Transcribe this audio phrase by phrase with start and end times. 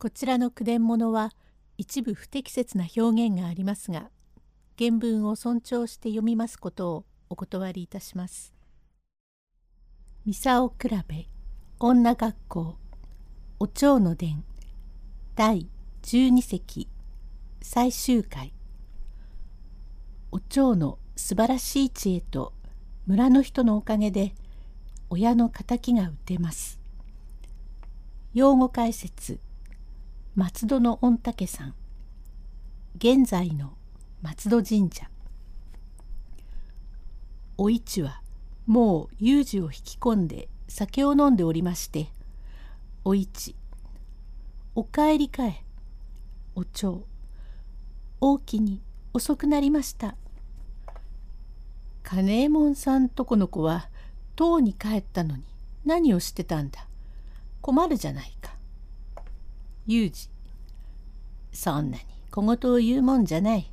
[0.00, 1.32] こちらの句伝物は
[1.76, 4.10] 一部不適切な表現がありますが
[4.78, 8.54] 原文を尊重して読みますことをお断りいたします。
[10.24, 11.26] ミサオ比べ
[11.80, 12.76] 女学校
[13.58, 14.44] お蝶の伝
[15.34, 15.68] 第
[16.02, 16.88] 12席
[17.60, 18.52] 最終回
[20.30, 22.52] お蝶の素晴らしい知恵と
[23.08, 24.32] 村の人のおかげで
[25.10, 26.78] 親の敵が打てます。
[28.32, 29.40] 用語解説
[30.38, 31.74] 松戸の御嶽さん
[32.96, 33.72] 現在の
[34.22, 35.10] 松戸神社。
[37.56, 38.22] お市は
[38.64, 42.06] もう有事を引き込んで酒を飲んでおりまして
[43.02, 43.56] お市
[44.76, 45.64] お帰りかえ
[46.54, 47.02] お蝶
[48.20, 48.80] 大きに
[49.12, 50.14] 遅くなりました。
[52.04, 53.88] 金右衛門さんとこの子は
[54.36, 55.42] とうに帰ったのに
[55.84, 56.86] 何をしてたんだ。
[57.60, 58.57] 困るじゃないか。
[59.90, 60.28] 有事
[61.50, 63.72] そんなに小言を言うもんじゃない。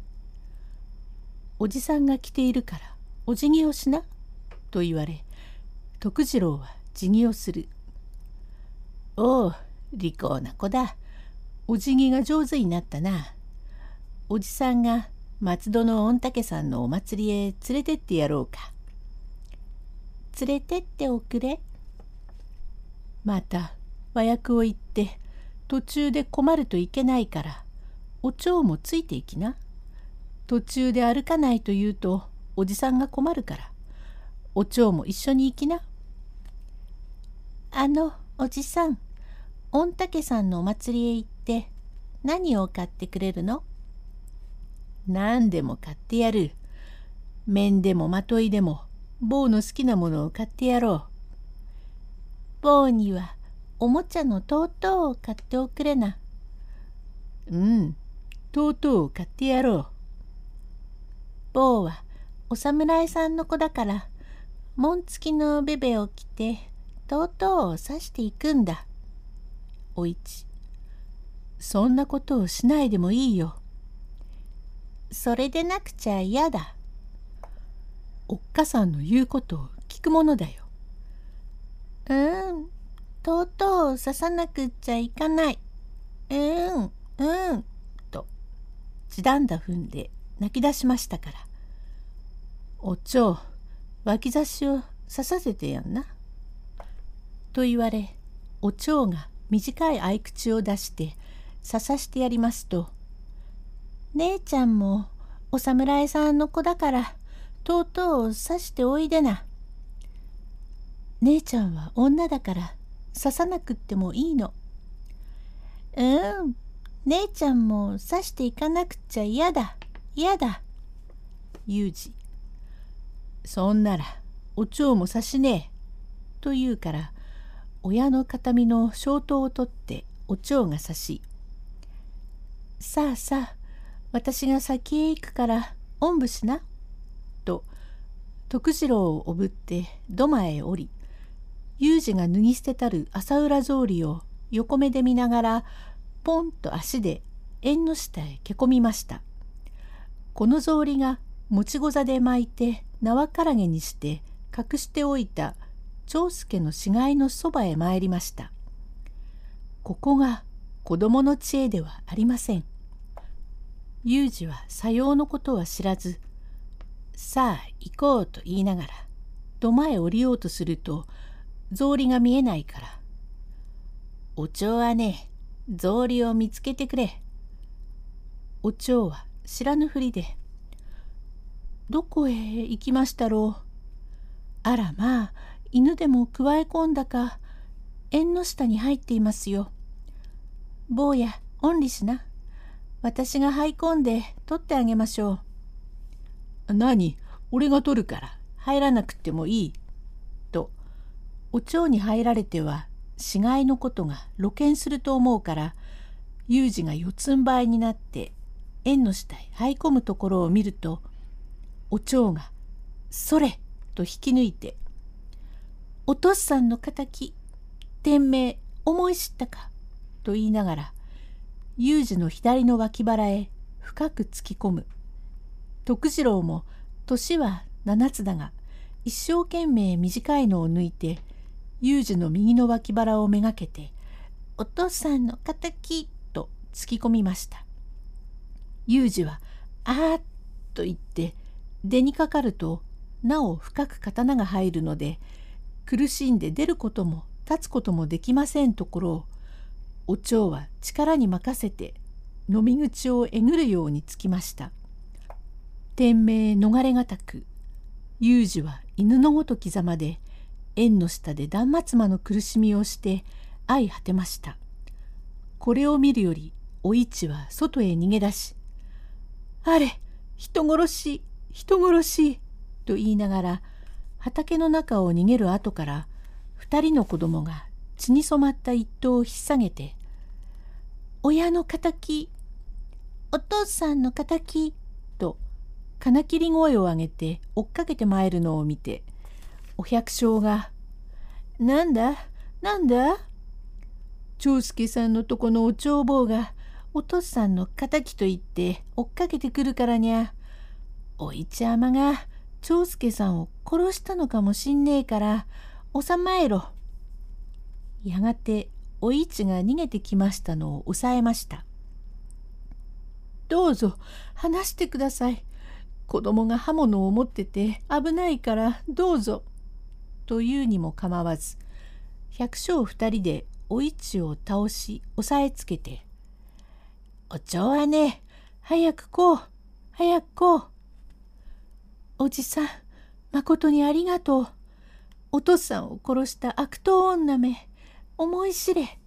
[1.60, 2.82] おじさんが来ているから
[3.26, 4.02] お辞儀をしな
[4.72, 5.26] と言われ
[6.00, 7.68] 徳次郎は辞儀をする。
[9.18, 9.54] おお
[9.92, 10.96] 利口な子だ。
[11.68, 13.34] お辞儀が上手になったな。
[14.30, 15.10] おじさんが
[15.42, 18.72] 松戸の御嶽さんのお祭りへ連れてってやろうか。
[20.40, 21.60] 連れてっておくれ。
[23.26, 23.74] また
[24.14, 25.20] 和訳を言って
[25.68, 27.64] 途中で困るといけないから
[28.22, 29.56] お蝶もついていきな。
[30.48, 33.72] 途中で歩かないと言うとおじさんが困るから
[34.54, 35.82] お蝶も一緒に行きな。
[37.72, 38.98] あのおじさん
[39.72, 41.70] 御嶽さんのお祭りへ行って
[42.24, 43.64] 何を買ってくれるの？
[45.08, 46.52] 何でも買ってやる。
[47.46, 48.82] 面でもまといでも
[49.22, 51.04] 坊の好きなものを買ってやろう。
[52.62, 53.36] 坊には
[53.86, 56.18] おもちゃのとうとうを買っておくれな。
[57.46, 57.96] うん、
[58.52, 59.88] とうとうを買ってやろう。
[61.54, 62.02] 坊は
[62.50, 64.08] お侍さんの子だから、
[64.76, 66.58] 紋付きのベベを着て、
[67.06, 68.88] とうとうを刺していくんだ。
[69.96, 70.48] お市、
[71.60, 73.56] そんなことをしないでもいいよ。
[75.12, 76.74] それでなくちゃ嫌だ。
[78.28, 80.64] おっかさんの言うことを聞くものだよ。
[82.10, 82.75] うん、
[83.26, 85.58] とうとう刺さなくっちゃいかない。
[86.30, 87.66] うん、うん、
[88.12, 88.28] と、
[89.10, 91.38] 地団だ踏んで泣き出しましたから。
[92.78, 93.40] お蝶、
[94.04, 96.06] 脇差しを刺させてやんな。
[97.52, 98.16] と言われ、
[98.62, 101.16] お蝶が短い合口を出して
[101.68, 102.90] 刺さしてやりますと、
[104.14, 105.08] 姉ちゃんも
[105.52, 107.16] お侍さんの子だから、
[107.64, 109.46] とうとう刺しておいでな。
[111.22, 112.76] 姉ちゃんは女だから
[113.16, 114.54] 刺さなくってもいいの。
[115.98, 116.56] うん、
[117.06, 119.78] 姉ちゃんも刺していかなくちゃ嫌だ、
[120.16, 120.62] 嫌だ。
[121.66, 122.14] ユージ。
[123.46, 124.04] そんなら、
[124.56, 125.76] お蝶も刺しねえ。
[126.42, 127.12] と言うから、
[127.84, 131.22] 親の形見の小刀を取ってお蝶が刺し、
[132.80, 133.56] さあさあ、
[134.12, 136.62] 私が先へ行くからおんぶしな。
[137.46, 137.64] と、
[138.50, 140.90] 徳次郎をおぶって土間へ降り、
[141.78, 144.22] 有事が脱ぎ捨てたる朝浦草履を
[144.52, 145.64] 横目で見ながら
[146.24, 147.22] ポンと足で
[147.62, 149.22] 縁の下へけこみました。
[150.34, 151.20] この草履が
[151.50, 154.22] 持ちござで巻いて縄からげにして
[154.58, 155.56] 隠しておいた
[156.06, 158.52] 長介の死骸のそばへ参りました。
[159.84, 160.44] ここが
[160.84, 162.64] 子供の知恵ではありません。
[164.04, 166.20] 有事はさようのことは知らず、
[167.16, 168.90] さあ行こうと言いながら
[169.60, 171.08] 土間へ降りようとすると
[171.74, 173.00] 草履が見えないから。
[174.36, 175.30] お蝶はね、
[175.78, 177.22] 草履を見つけてくれ。
[178.64, 180.38] お蝶は知らぬふりで、
[181.90, 183.62] どこへ行きましたろう。
[184.64, 185.34] あらまあ、
[185.72, 187.40] 犬でもくわえ込んだか、
[188.12, 189.72] 縁の下に入っていますよ。
[190.90, 192.26] 坊や、おんりしな。
[193.02, 195.40] 私が這い込んで取ってあげましょ
[196.68, 196.74] う。
[196.74, 197.18] 何？
[197.52, 199.74] 俺が取るから入らなくてもいい。
[201.56, 202.86] お蝶に入られては
[203.16, 205.74] 死骸のことが露見すると思うから
[206.50, 208.34] 有事が四つん這いになって
[208.84, 211.02] 縁の下へ這い込むところを見ると
[211.90, 212.52] お蝶が
[213.10, 213.62] 「それ!」
[213.96, 214.76] と引き抜いて
[216.06, 217.34] 「お父さんの敵
[218.04, 219.70] 天命思い知ったか」
[220.24, 220.94] と言いながら
[221.78, 223.50] 有事の左の脇腹へ
[223.80, 224.86] 深く突き込む
[225.86, 226.66] 徳次郎も
[227.06, 228.52] 年は七つだが
[229.06, 231.20] 一生懸命短いのを抜いて
[231.82, 233.92] 有事の右の脇腹をめがけて
[234.58, 237.66] 「お父さんの敵と突き込みました。
[238.88, 239.42] 有事は
[239.84, 240.22] 「あー」
[240.74, 241.36] と言って
[241.84, 242.82] 出にかかると
[243.24, 245.20] なお深く刀が入るので
[245.86, 249.26] 苦しんで出ることも立つこともできませんところを
[250.08, 251.94] お蝶は力に任せて
[252.48, 254.72] 飲み口をえぐるようにつきました。
[255.96, 257.46] 天命逃れがたく
[258.20, 260.20] 有事は犬のごときざまで
[260.76, 263.24] 縁の下で断末魔の苦しみをして
[263.68, 264.58] 相果てました。
[265.66, 268.56] これを見るよりお市は外へ逃げ出し
[269.66, 270.00] 「あれ
[270.36, 272.40] 人殺し人殺し」
[272.86, 273.62] と言いながら
[274.20, 276.08] 畑の中を逃げる後から
[276.54, 277.66] 二人の子供が
[277.98, 279.96] 血に染まった一頭を引っ提げて
[281.24, 282.30] 「親の敵
[283.32, 284.76] お父さんの敵」
[285.18, 285.38] と
[285.98, 289.02] 金切り声を上げて追っかけてまいるのを見て
[289.78, 290.72] お百姓が
[291.60, 292.16] 「なんだ
[292.62, 293.18] なんだ?」
[294.38, 296.54] 長介さんのとこのお帳坊が
[296.94, 300.34] お父さんの敵と言って追っかけてくるからにゃ
[301.18, 302.28] おいちゃまが
[302.62, 305.48] 長介さんを殺したのかもしんねえから
[306.00, 306.70] 収まえろ。
[308.04, 308.70] やがて
[309.02, 311.66] お市が逃げてきましたのを抑えました。
[313.48, 313.96] どうぞ
[314.34, 315.46] 話してください。
[316.08, 319.44] 子供が刃物を持ってて危ないからどうぞ。
[320.26, 321.58] というにも構わず
[322.32, 326.06] 百姓二人でお市を倒し押さえつけて
[327.30, 328.24] 「お蝶はね
[328.62, 329.40] 早くこう
[329.92, 330.68] 早くこう」
[332.20, 332.68] 「おじさん
[333.32, 334.48] まことにありがとう。
[335.32, 337.68] お父さんを殺した悪党女め
[338.18, 339.00] 思い知れ」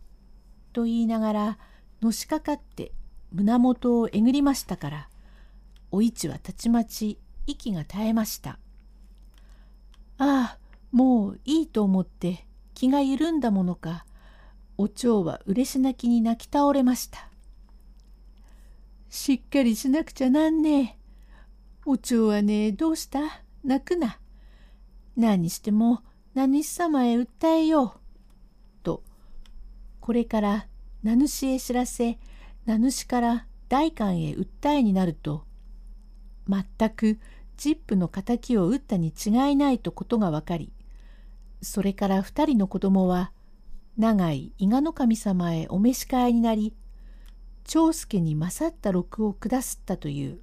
[0.74, 1.58] と言いながら
[2.02, 2.92] のしかかって
[3.32, 5.08] 胸元をえぐりましたから
[5.90, 8.58] お市はたちまち息が絶えました。
[10.18, 10.58] ああ
[10.92, 14.04] もういいと思って気が緩んだものか
[14.76, 17.28] お蝶は嬉し泣きに泣き倒れました。
[19.10, 20.98] しっかりしなくちゃなんねえ。
[21.84, 23.20] お蝶はねどうした？
[23.64, 24.18] 泣くな。
[25.16, 26.02] 何しても
[26.34, 28.00] 名主様へ訴えよう。
[28.82, 29.02] と
[30.00, 30.66] これから
[31.02, 32.18] 名主へ知らせ
[32.64, 35.44] 名主から代官へ訴えになると
[36.48, 37.18] 全く
[37.56, 40.72] ジップの敵を撃ったに違いないとことが分かり
[41.60, 43.32] それから二人の子供は
[43.96, 46.74] 長い伊賀の神様へお召し替えになり
[47.64, 50.38] 長介に勝った禄を下すったという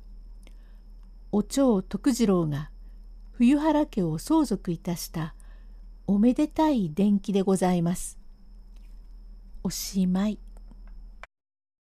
[1.32, 2.70] お長徳次郎が
[3.32, 5.36] 冬原家を相続いたした
[6.08, 8.20] おめでたい伝記でございます。
[9.64, 10.45] おしまい。